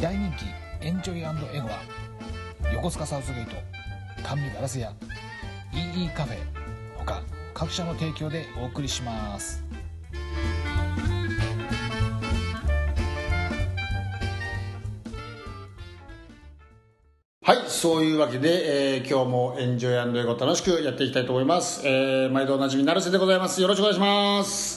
[0.00, 0.44] 大人気
[0.86, 1.80] エンジョイエゴは
[2.74, 3.56] 横須賀サウスゲート
[4.22, 4.92] 甘味ガラス屋
[5.72, 6.36] EE カフェ
[6.98, 7.22] 他
[7.54, 9.64] 各社の提供でお送りします
[17.42, 21.86] はい、そういうわけで、えー今日もエンジョイエゴ楽しくやっていきたいと思います。
[21.86, 23.62] えー毎度おなじみ、成瀬でございます。
[23.62, 24.75] よろしくお願いします。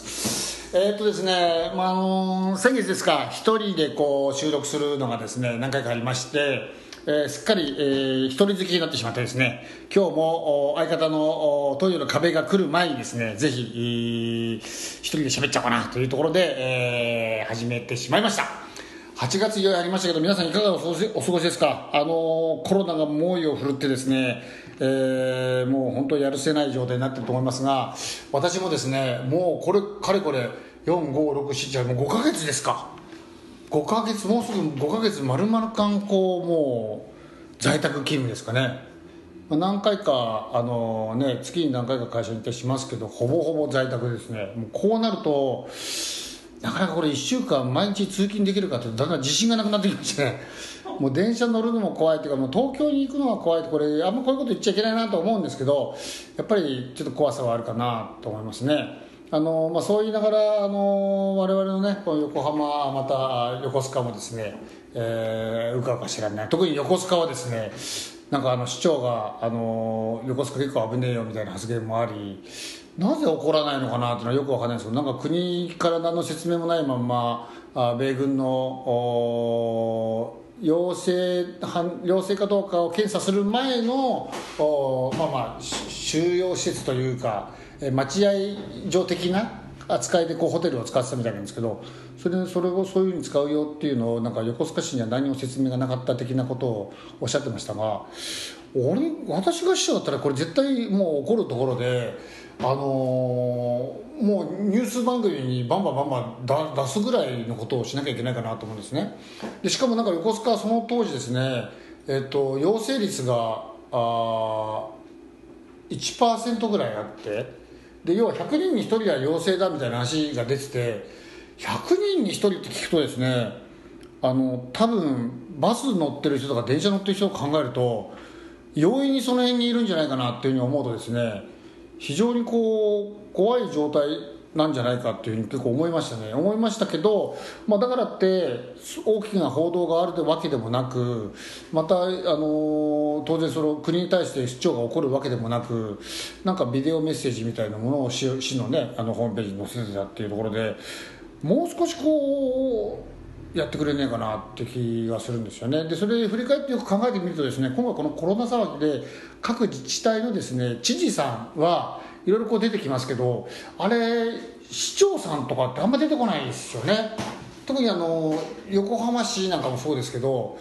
[0.71, 6.69] えっとですね、まあ、あのー先月ですか、一人でこう収録するのがですね、何回かありまして、
[7.07, 18.68] えーすっかり、えー一人好きになってしまってですね、今日も相方のおトイレの壁が来る前にですね、ぜひ、えー一人で喋っちゃおうかなというところで、えー始めてしまいました。
[19.19, 21.89] 8月いよいよありましたけど皆さんいかがお過ごしですか？
[21.91, 22.09] あのー
[22.63, 24.41] コロナが猛威を振るってですね、
[24.79, 27.93] えーもう本当やるせない状態になってると思いますが
[28.31, 30.49] 私もですねもうこれかれこれ
[30.85, 32.87] 4567もう5ヶ月ですか。
[33.69, 37.15] 5ヶ月もうすぐ5ヶ月丸々間こうもう
[37.61, 38.87] 在宅勤務ですかね。
[39.49, 44.53] 何回かあのね月に何回か会社に行ったしますけどほぼほぼ在宅ですね。
[44.55, 45.67] もうこうなると
[46.61, 50.39] なかなかこれ1週間毎日通勤できるかってだんだん自信がなくなってきましてね。
[50.99, 55.95] もう電車乗るのも怖いっていうかもう東京に行くのは怖いってこれあんまこういうこと言っちゃいけないなと思うんですけど
[56.35, 59.07] やっぱりちょっと怖さはあるかなと思いますね。
[59.31, 64.57] あの、まあ、そう言いながらあの我々のねこの横浜また横須賀もですね、
[64.93, 66.49] えーうかうか知らない。
[66.49, 67.71] 特に横須賀はですね
[68.29, 72.43] なんかあの市長があの横須賀結構危ねえよみたいな発言もあり
[72.99, 81.45] なぜ起こらないのかなっていうのはよくわかんないですけどなんか国から何の説明もないままあ米軍の陽性
[82.03, 84.29] 陽性かどうかを検査する前の
[85.17, 87.51] まあまあ収容施設というか
[87.93, 88.31] 待合
[88.89, 91.81] 所的な扱いでこうホテルを使ってたみたいなんですけど
[92.17, 98.03] それでそれをそういうふうに使うよっていうのをなんか横須賀市には何も説明がなかった的なことをおっしゃってましたが
[98.75, 102.13] 俺私が市長だったらこれ絶対もう起こるところで
[102.59, 109.17] あのーもうニュース番組にバンバンバンバン出すぐらいのことをしなきゃいけないかなと思うんですね。
[109.63, 111.63] でしかもなんか横須賀はその当時ですね
[112.05, 117.45] えっと陽性率があー1%ぐらいあって
[118.03, 121.09] で要は100人に1人は陽性だみたいな話が出てて
[121.57, 123.53] 100人に1人って聞くとですね
[124.21, 128.13] あの多分バス乗ってる人とか電車乗ってる人を考えると
[128.75, 131.43] 容易にその辺にいるんじゃないかなっていうふうに思うとですね
[131.99, 134.01] 非常にこう怖い状態
[134.55, 136.33] なんじゃないかっていうふうに結構思いましたね。
[136.33, 137.37] 思いましたけど、
[137.67, 138.73] まあ、だからって
[139.05, 141.35] 大きな報道があるわけでもなく
[141.71, 145.99] また、あの当然その国に対して主張が起こるわけでもなく
[146.43, 150.75] なんかビデオメッセージみたいなものを市市のねあのホームページに載せてたっていうところで
[151.43, 153.18] もう少しこう
[153.53, 155.85] やってくれねえかなって気がするんですよね。
[155.85, 159.03] でそれで振り返ってよく考えてみるとですね今回このコロナ騒ぎで
[159.41, 164.33] 各自治体のですね知事さんはいろいろこう出てきますけどあれ
[164.69, 167.15] 市長さんとかってあんま出てこないですよね。
[167.65, 168.33] 特にあの
[168.69, 170.57] 横浜市なんかもそうですけど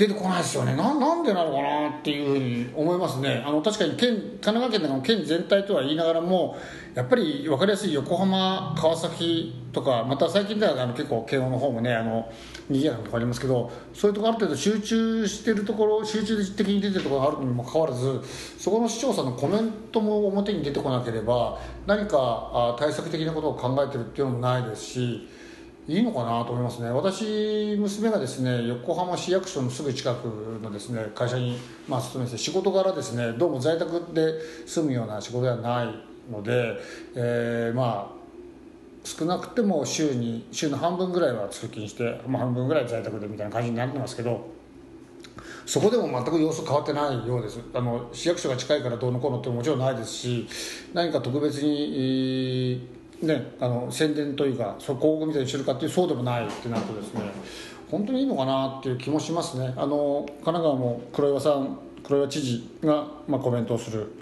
[0.00, 0.74] 出てこないですよね。
[0.76, 3.44] ななんでなのかなっていうふうに思いますね。
[3.46, 6.56] あの確かに県神奈川県なんかも県全体とは言いながらも
[6.94, 12.32] やっぱり分かりやすい横浜川崎とかまた最近ではあの結構慶応の方もねあの
[12.70, 18.22] 賑やかなとこありますけどそういうところある程度集中してるところ集中的に出てるところがあるにもかかわらず
[18.58, 25.28] そこの市長さんのコメントも表に出てこなければ何か対策的なことを考えてるっていうのもないですし
[25.90, 26.88] いいのかなと思いますね。
[26.88, 30.26] 私娘がですね横浜市役所のすぐ近く
[30.62, 31.58] のですね会社に
[31.88, 34.34] まあ勤めて仕事柄ですねどうも在宅で
[34.66, 35.86] 住むような仕事ではない
[36.30, 36.76] ので、
[37.16, 38.20] えーまあ
[39.02, 44.46] 少なくても週に週の半分ぐらいは通勤して、まあ、半分ぐらい在宅でみたいな感じになってますけど
[45.64, 47.58] そこでも全く様子変わってないようです。
[47.74, 50.46] あの市役所が近いからどうのこうのってももちろんないですし
[50.92, 57.20] 何か特別に、えーね、あの宣伝というかそう広告みたいにしてるかっていうそうでもないってなるとですね
[57.90, 59.74] 本当にいいのかなっていう気もしますね。
[59.76, 64.12] あの神奈川も黒岩さん黒岩知事が、まあ、コメントをする。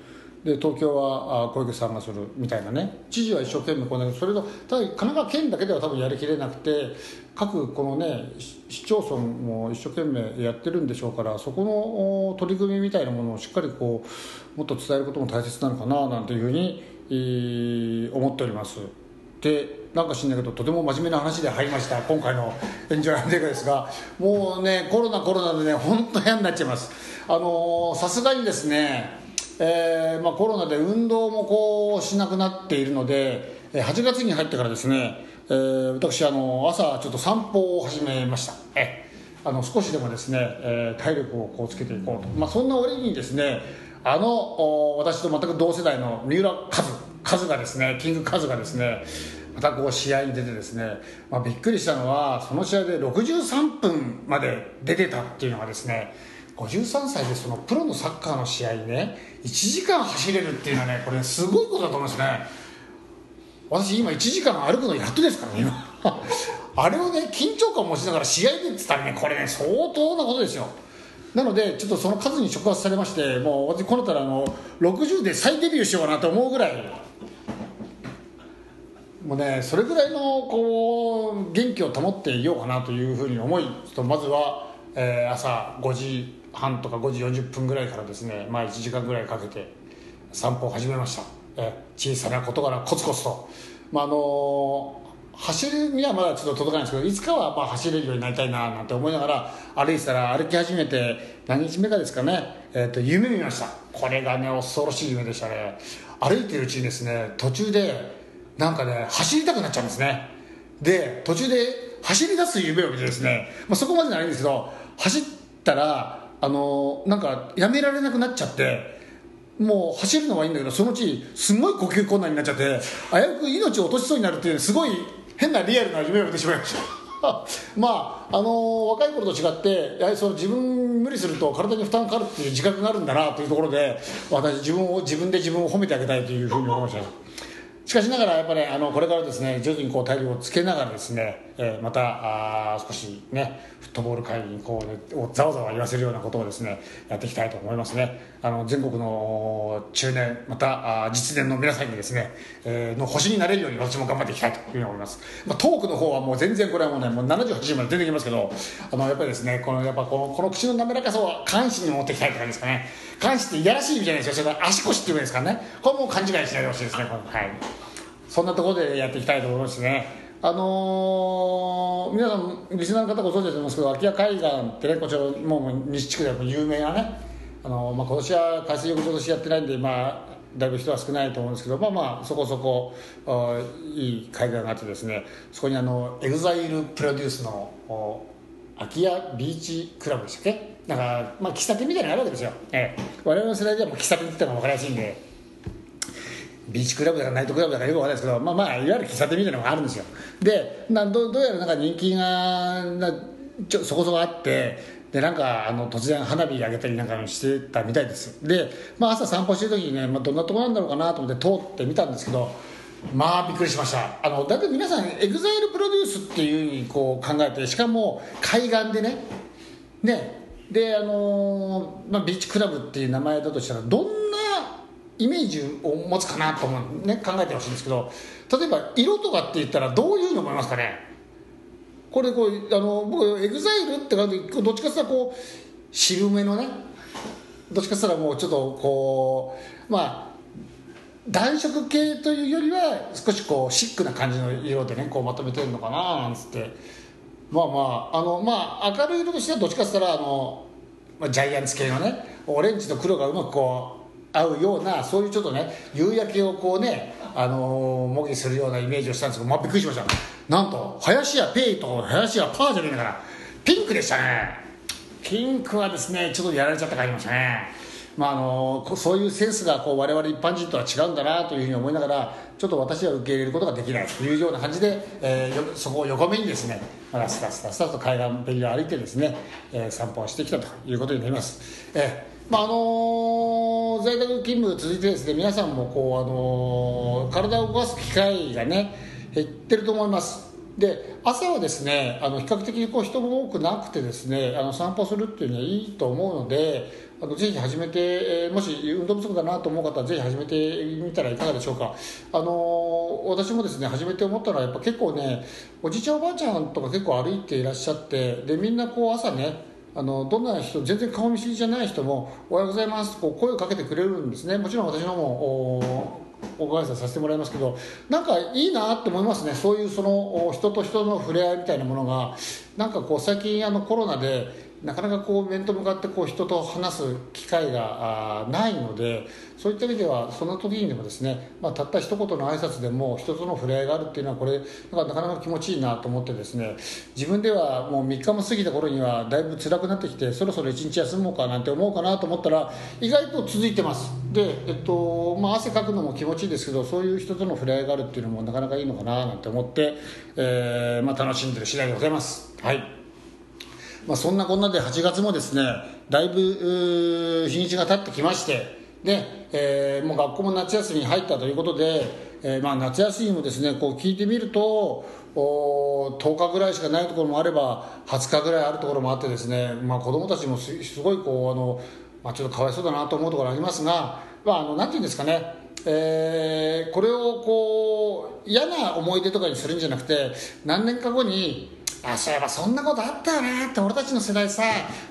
[0.45, 2.29] で東京は小池さんがする。
[2.37, 3.05] みたいなね。
[3.11, 6.97] 知事は一生懸命こうねそれとただ神奈川県だけでは多分やりきれなくて
[7.35, 8.33] 各このね
[8.69, 14.05] 市町村も一生懸命やってるんでしょうからそこの取り組みみたいなものをしっかりこ
[14.57, 18.79] うもっと伝えることも大切なのかななんていうふうに、えー思っております。
[19.41, 21.99] でなんか知んないけどとても真面目な話で入りました。
[22.03, 22.53] 今回の
[22.91, 23.89] 「エンジョイアンデーですが。
[24.19, 26.91] もうねコロナコロナでね本当嫌になっちゃいます。
[27.29, 29.29] あのさすがにですね
[29.61, 38.55] えーまあ、コロナで運動もこうしなくなっているので8月に入ってからですね、えー私あの朝ちょっと散歩を始めました。
[38.77, 39.09] え
[39.45, 43.61] あの少しでもですね、え体力をこうつけていこうと、まあ、そんな折にですね
[44.05, 46.69] あの私と全く同世代の三浦和
[47.25, 49.05] 和がですねキングカズがですね
[49.55, 50.85] またこう試合に出てですね、
[51.31, 56.15] まあ、びっくりしたのはその試合で63分まで出てたっていうのがですね
[56.57, 62.69] 53歳でそのプロのサッカーの試合ね1時間走れるっていうのはねこれすごいことだと思いますね。
[63.71, 66.23] 私今1時間歩くのやっとですからね今。
[66.77, 70.69] あれをね緊張感を持ちながら試合でって言ったらねこれね相当なことですよ。
[71.39, 74.45] なのでちょっとその数に触発されましてもう私このたらあの
[74.81, 76.85] 60で再デビューしようかなと思うぐらい。
[79.25, 89.73] もうねそれぐらいのこう元気を保っていようかなというふうに思いとまずは、えー朝5時半とか5時40分ぐらいからですね、まあ、1時間ぐらいかけて
[90.33, 91.23] 散歩を始めました、
[91.57, 93.49] えー小さなことからコツコツと、
[93.93, 95.08] まああの
[95.41, 102.43] 走るにはまだちょっと届かないんですけどいつかはまあ走れるようになりたいななんて思いながら歩いてたら歩き始めて何日目かですかね、
[102.73, 103.69] えー、と夢見ました。
[103.93, 105.79] これがね恐ろしい夢でしたね。
[106.21, 108.13] 歩いてるうちにですね途中で
[108.57, 110.29] なんかね走りたくなっちゃうんですね。
[110.83, 111.57] で途中で
[112.03, 115.23] 走り出す夢を見てですね、まあ、そこまでないんですけど走っ
[115.65, 118.99] たらあのなんかやめられなくなっちゃって
[119.59, 122.81] もう走るのはいいんだけどそのうちすごい呼吸困難になっちゃって
[123.11, 124.91] 危うく命を落としそうになるっていうすごい
[125.39, 126.81] 変なリアルな夢を見てしまいました。
[127.77, 133.99] まああの若い頃と違ってやはりその自分無理すると体に負担かかるっていう自覚があるんだなというところで
[134.31, 137.03] 私自分を自分で自分を褒めてあげたいというふうに思いました。
[137.89, 144.99] しかしながらやっぱり、あのこれからですね徐々にこう体力をつけながらですね、えーまたあ少しねフットボール界にこう、ね、
[145.33, 148.37] ざわざわ言わせるようなことをですねやっていきたいと思いますね。
[148.43, 152.31] あの全国の中年またあ実年の皆さんにですね、
[152.67, 158.53] えーの星になれるように私も頑張っていきたいというふうに思います、まあ、トークの方はもう全然これはもうねもう78まで出てきますけど
[158.93, 162.85] あのやっぱりですねこのやっぱこのこの口の滑らかさを下半身に持っていきたいって感じですかね。
[163.19, 164.45] 下半身っていやらしい意味じゃないですよ。
[164.45, 165.63] それから足腰っていうんですからね。
[165.83, 167.78] これもう勘違いしないでほしいですねこのはい。
[168.29, 170.07] そんなところでやっていきたいと思いますね。
[170.41, 177.21] あのー皆さんリスナーの方ご存知だと思いますけど秋谷海岸ってねこちらもう西地区では有名なね、
[177.65, 182.95] あのーまあ、今年は海水浴場としてやってないんでまあだいぶ人は少ないと思うんですけどまあまあそこそこ
[183.27, 187.51] あーいい海岸があってですねそこにあの EXILE プロデュースの
[187.89, 188.25] お
[188.79, 190.79] 秋谷ビーチクラブでしたっけ？
[190.87, 195.28] なんか、まあ、喫茶店みたいなのがあるわけですよ、ええ、我々の世代ではもう喫茶店って言ったら分かりやすいんで。
[196.69, 200.05] ビーチクラブだかナイトクラブだかよくわかんないですけど、まあまあ、いわゆる喫茶店みたいなのがあるんですよ。
[200.41, 203.13] で、などどうやらなんか人気がな
[203.69, 204.79] ちょそこそこあって、
[205.11, 208.47] で、なんかあの突然花火上げたりなんかしてたみたいです。
[208.47, 212.51] で、まあ朝散歩してる時にね、まあ、どんなとこなんだろうかなと思って通ってみたんですけど、
[213.15, 214.19] まあびっくりしました。
[214.23, 219.17] あの、だって皆さん、 EXILE プロデュースっていうふうにこう考えて、しかも海岸でね、
[220.03, 220.39] ね
[220.71, 224.18] であのーまあ、ビーチクラブっていう名前だとしたらどんな
[225.19, 228.11] イメージを持つかなと思う、ね、考えてほしいんですけど
[228.59, 230.99] 例えば色とかって言ったらどういうふうに思いますかね？
[232.11, 235.39] これこうあの僕 EXILE って感じどっちかっていうとこう
[235.93, 236.69] 渋めのね
[237.71, 240.29] どっちかっていうともうちょっとこうまあ
[241.29, 247.09] 暖色系というよりは少しこうシックな感じの色でねこうまとめてるのかななんつって。
[247.51, 247.73] まあま
[248.13, 250.67] ああのまあ明るい色としてはどっちかって言ったらあの、
[251.19, 253.98] まあ、ジャイアンツ系のねオレンジと黒がうまくこう
[254.33, 260.05] 合うようなそういうちょっとね夕焼けをこうねあの模擬するようなイメージをしたんですけどまあびっくりしました。
[260.49, 263.21] なんと林家ペイと林家パーじゃねえから
[263.65, 264.51] ピンクでしたね。
[265.23, 267.79] ピンクはですねちょっとやられちゃった感じましたね。
[268.17, 276.81] まあ、あのそういうセンスがこう我々一般人とは違うんだなというふうに思いながらちょっと私は受け入れることができないというような感じで、えーそこを横目にですね、
[277.13, 279.37] まあ、スタスタスタと海岸べりを歩いてですね、
[279.73, 282.75] えー散歩をしてきたということになります、えーまああの
[284.03, 288.95] 在宅勤務続いてですね皆さんもこう、あの体を動かす機会がね
[289.35, 290.49] 減ってると思います。
[290.79, 301.97] で朝はですねあの比較的こう人も多くなくてですねあの散歩するっていうのはいいと思うのであのぜひ始めて、えもし運動不足だなと思う方はぜひ始めてみたらいかがでしょうか。
[302.33, 305.45] あの私もですね始めて思ったのはやっぱ結構ね
[305.83, 309.65] おじいちゃんおばあちゃんとか結構歩いていらっしゃってでみんなこう朝ね
[309.95, 314.59] あのどんな人全然顔見知りじゃない人も「おはようございます」とこう声をかけてくれるんですね。
[314.59, 316.21] もちろん私のもお
[316.59, 317.77] おご挨拶させてもらいますけど
[318.09, 319.53] なんかいいなって思いますね。
[319.53, 322.37] そういうその人と人の触れ合いみたいなものが。
[322.77, 336.77] なんかこう最近あのコロナでなかなかこう面と向かってこう人と話す機会がないのでそういった意味ではその時にでもですね、まあ、たった一言の挨拶でも人との触れ合いがあるっていうのはこれなかなかなか気持ちいいなと思ってですね
[337.17, 344.13] 自分ではもう3日も過ぎた頃にはだいぶ辛くなってきてそろそろ1日休もうかなんて思うかなと思ったら意外と続いてます。
[344.33, 349.95] で、えっとまあ、汗かくのも気持ちいいですけどそういう人との触れ合いがあるっていうのもなかなかいいのかななんて思って、
[350.37, 352.55] えーまあ、楽しんでる次第でございます。
[352.63, 352.98] はい。
[354.09, 355.63] まあ、そんなこんなで8月もですね
[356.09, 359.23] だいぶ日にちが経ってきましてで、
[359.53, 362.07] えー、もう学校も夏休みに入ったということで、
[362.43, 365.05] えー、まあ夏休みもですねこう聞いてみると
[365.37, 370.73] お10日ぐらいしかないところもあれば20日ぐらいあるところもあってですね、まあ、子どもたちもす
[371.03, 371.79] ごいこうあの、
[372.25, 380.33] まあ、ちょっとかわいそうだなと思うところありますが、まあ、あのなんていうんですかねえー、これをこう嫌な思い出とかにするんじゃなくて
[380.65, 384.63] 何年か後にあそういえばそんなことあったよねって俺たちの世代さ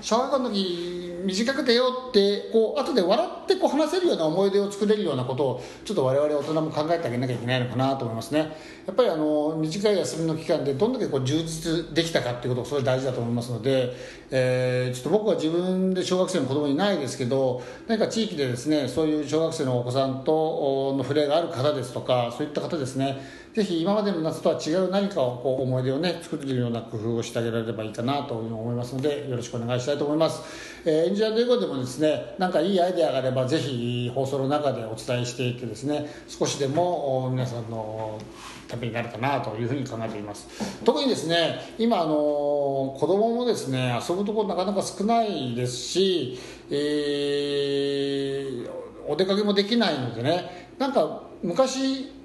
[0.02, 8.40] 小学校の時短くてようってこう後で笑ってこう話せるような思い出を作れるようなことをちょっと我々大人も考えてあげなきゃいけないのかなと思いますね。
[8.86, 13.94] やっぱりあの短い休みの期間でどんだけこう充実できたかっていうことがそれ大事だと思いますので、
[14.32, 23.20] えー、ちょっと僕は自分で小学生の子供いないですけど何か地域でですねそういう小学生のお子さんとの触れがある方ですとかそういった方ですね
[23.58, 30.44] ぜひ今までの夏とは違う何かをこう思い出をね作れるような工夫をしてあげられればいいかなというのを思いますのでよろしくお願いしたいと思います、
[30.86, 38.22] えー、エンジニア英語でもですね何かいいアイデアがあればぜひ放送の中でお伝えしていってですね少しでも皆さんの
[38.68, 40.48] ためになるかなというふうに考えています。
[40.84, 46.38] 特にですね今あの子供もですね遊ぶところなかなか少ないですし、
[46.70, 48.70] えー、
[49.08, 52.17] お出かけもできないのでねなんか昔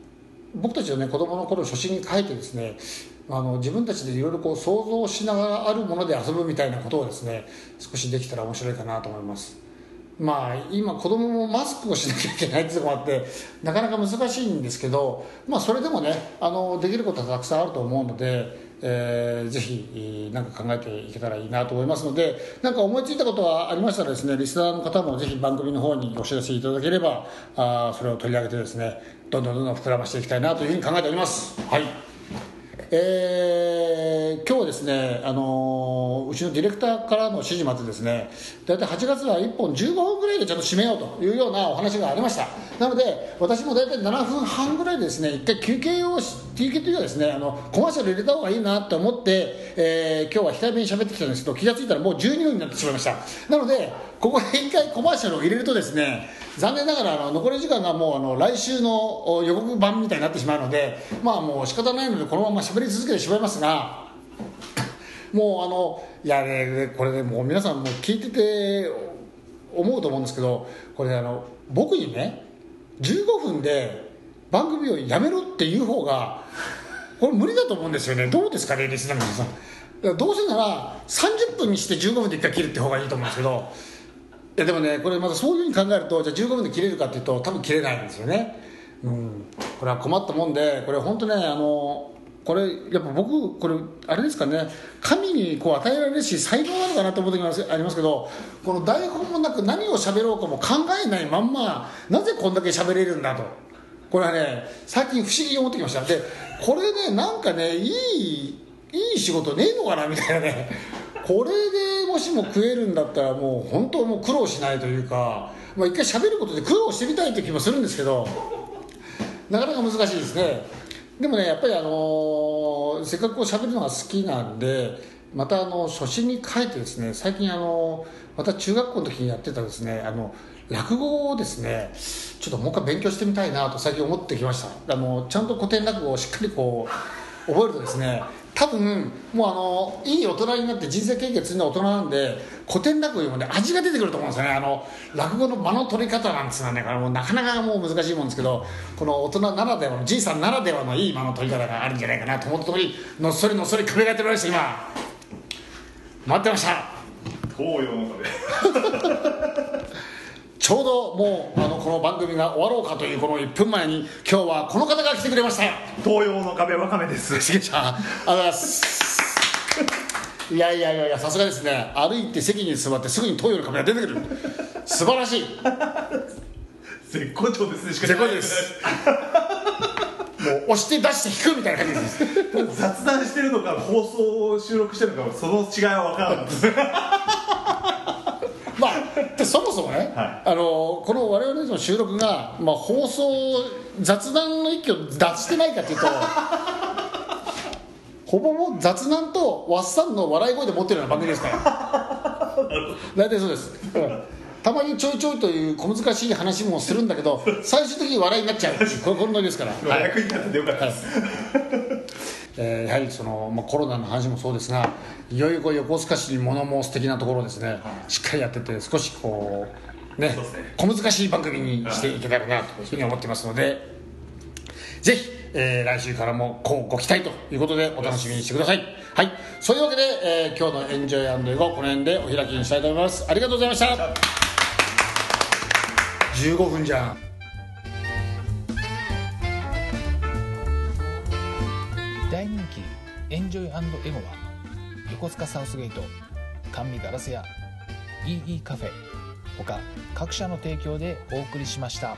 [0.54, 2.76] 僕たちはね子供の頃初心に書いてですね
[3.30, 7.46] あの自分たちでいろいろこう想像しながらあるもので遊ぶみたいなことをですね
[7.78, 9.62] 少しできたら面白いかなと思います。
[10.20, 13.24] まあ今子供もマスクをしなきゃいけないっていうのもあって
[13.62, 31.60] なかなか難しいんですけどまあそれでもねあのできることはたくさんあると思うのでえー、ぜひ何か考えていけたらいいなと思いますので何か思いついたことはありましたらですねリスナーの方もぜひ番組の方にお知らせいただければあそれを取り上げてですねどんどんどんどん膨らましていきたいなというふうに考えております。
[31.68, 32.11] はい。
[32.94, 38.28] えー、今日はですね、あのー、うちのディレクターからの指示までですね
[38.66, 42.46] 大体8月は1本15分ぐらいでちゃんと締めようというようなお話がありました。
[42.78, 46.18] なので私も大体7分半ぐらいでですね1回休憩を
[46.54, 53.16] 休憩というかですねあのコマーシャル入れた方がいいなと思って、えー、今日は控えめに喋ってきたんですけど気が付いたらもう12分になってしまいました。
[53.48, 64.08] なのでここで1回コマーシャルを入れるとですね残念ながらあの残り時間がもうあの来週の予告版みたいになってしまうのでまあもう仕方ないのでこのまま喋り続けてしまいますが
[65.32, 68.90] もうあのいやねこれねもう皆さんも聞いてて
[69.74, 72.44] 思うと思うんですけどこれあの僕にね
[73.00, 74.12] 15分で
[74.50, 76.44] 番組をやめろっていう方が
[77.18, 78.26] これ無理だと思うんですよね。
[78.26, 80.16] どうですかねリスナーの皆さん。
[80.16, 83.72] どうせなら30分にして15分で1回切るって方がいいと思うんですけど
[84.56, 88.56] いやでもねこれまたそういうふうに考えるとじゃあ15分で切れるかっていうと多分切れないんですよね。
[89.04, 89.44] うん。
[89.78, 92.12] これは困ったもんでこれ本当ねあの
[92.44, 94.68] これやっぱ僕これあれですかね。
[95.00, 98.28] 神にこう与えられるし才能なのかなと思う時ありますけど
[98.64, 103.44] この台本もなく何を喋ろうかも考えないまんまなぜこんだけ喋れるんだと。
[104.10, 106.02] これはね最近不思議に思ってきました。
[106.02, 106.20] で
[106.60, 108.58] これねなんかねいい
[108.92, 110.68] いい仕事ねえのかなみたいなね。
[111.24, 118.26] これでもしも食えるんだったらもう本当もう苦労しないというか、まあ、一回喋ることで苦労してみたいって気もするんですけど
[119.48, 120.81] なかなか難しいですね。
[121.22, 124.98] でもねやっぱりあのー、せっかくこう喋るのが好きなんで
[125.32, 128.04] またあの初心に書いてですね最近あの
[128.36, 130.34] また中学校の時にやってたですねあの
[130.68, 134.94] 落語をですねちょっともう一回勉強してみたいなと最近思ってきました。
[134.94, 136.88] あのちゃんと古典落語をしっかりこ
[137.46, 144.52] う覚えるとですね多分もうあのいい大人になって人生経験積んだ大人なんで古典落語よりもね味が出てくると思うんですよね。
[144.52, 148.64] あの落語の間の取り方なんですがねもうなかなかもう難しいもんですけど
[148.96, 154.48] この大人ならではのじいさんならではのいい間の取り方があるんじゃないかなと思ったところにのっそりのっそり壁がやってました。
[154.48, 154.92] 今
[156.26, 156.84] 待ってました。
[157.56, 158.24] 東洋の壁
[160.62, 165.64] ちょうどもうあのこの番組が終わろうかというこの1分前に今日はこの方が来てくれました
[166.04, 167.40] 東洋の壁わかめです。
[167.40, 168.94] しげちゃんありがとうございます。
[170.54, 171.92] いやいやいやいやさすがですね。
[171.96, 174.20] 歩いて席に座ってすぐに東洋の壁が出てくる。
[174.84, 175.44] 素晴らしい。
[177.10, 177.92] 絶好調ですね。
[177.92, 178.74] しかし絶好調です。
[180.42, 182.24] もう押して出して引くみたいな感じです。
[182.76, 186.66] 雑談してるのか放送を収録してるのかその違いは分からなかったです
[189.52, 193.22] そもそもね、はあのこの我々の収録が、まあ、放送
[194.00, 196.06] 雑談の域を脱してないかというと
[198.24, 202.56] ほぼほぼ雑談とワッサンの笑い声で持ってるような番組ですから
[203.14, 204.22] 大体そうです、うん。
[204.62, 211.04] たまにちょいちょいという小難しい話もするんだけど最終的に笑いになっちゃうこのノリですから、 はい役に立ててよかったです、
[212.56, 214.90] えーやはりその、まあ、コロナの話もそうですが
[215.30, 217.78] いよいよこう横須賀市に物申す的なところをですね、
[218.08, 219.66] しっかりやってて少しこ
[220.18, 220.36] うねね。
[220.76, 223.90] 小難しい番組にしていけたらなというふうに思ってますので
[225.00, 228.82] ぜひ、えー来週からもこうご期待ということでお楽しみにしてください。
[229.14, 229.32] はい。
[229.60, 233.24] そういうわけで、えー今日の「エンジョイエゴ」この辺でお開きにしたいと思います。
[233.28, 234.14] ありがとうございました。
[236.34, 237.31] 15分じゃん
[243.32, 244.24] エンジョイエゴは
[245.10, 246.02] 横須賀サウスゲート
[246.70, 247.42] 甘味ガラス屋
[248.26, 248.90] EE カフェ
[249.56, 249.80] 他
[250.14, 252.14] 各社の提供でお送りしました。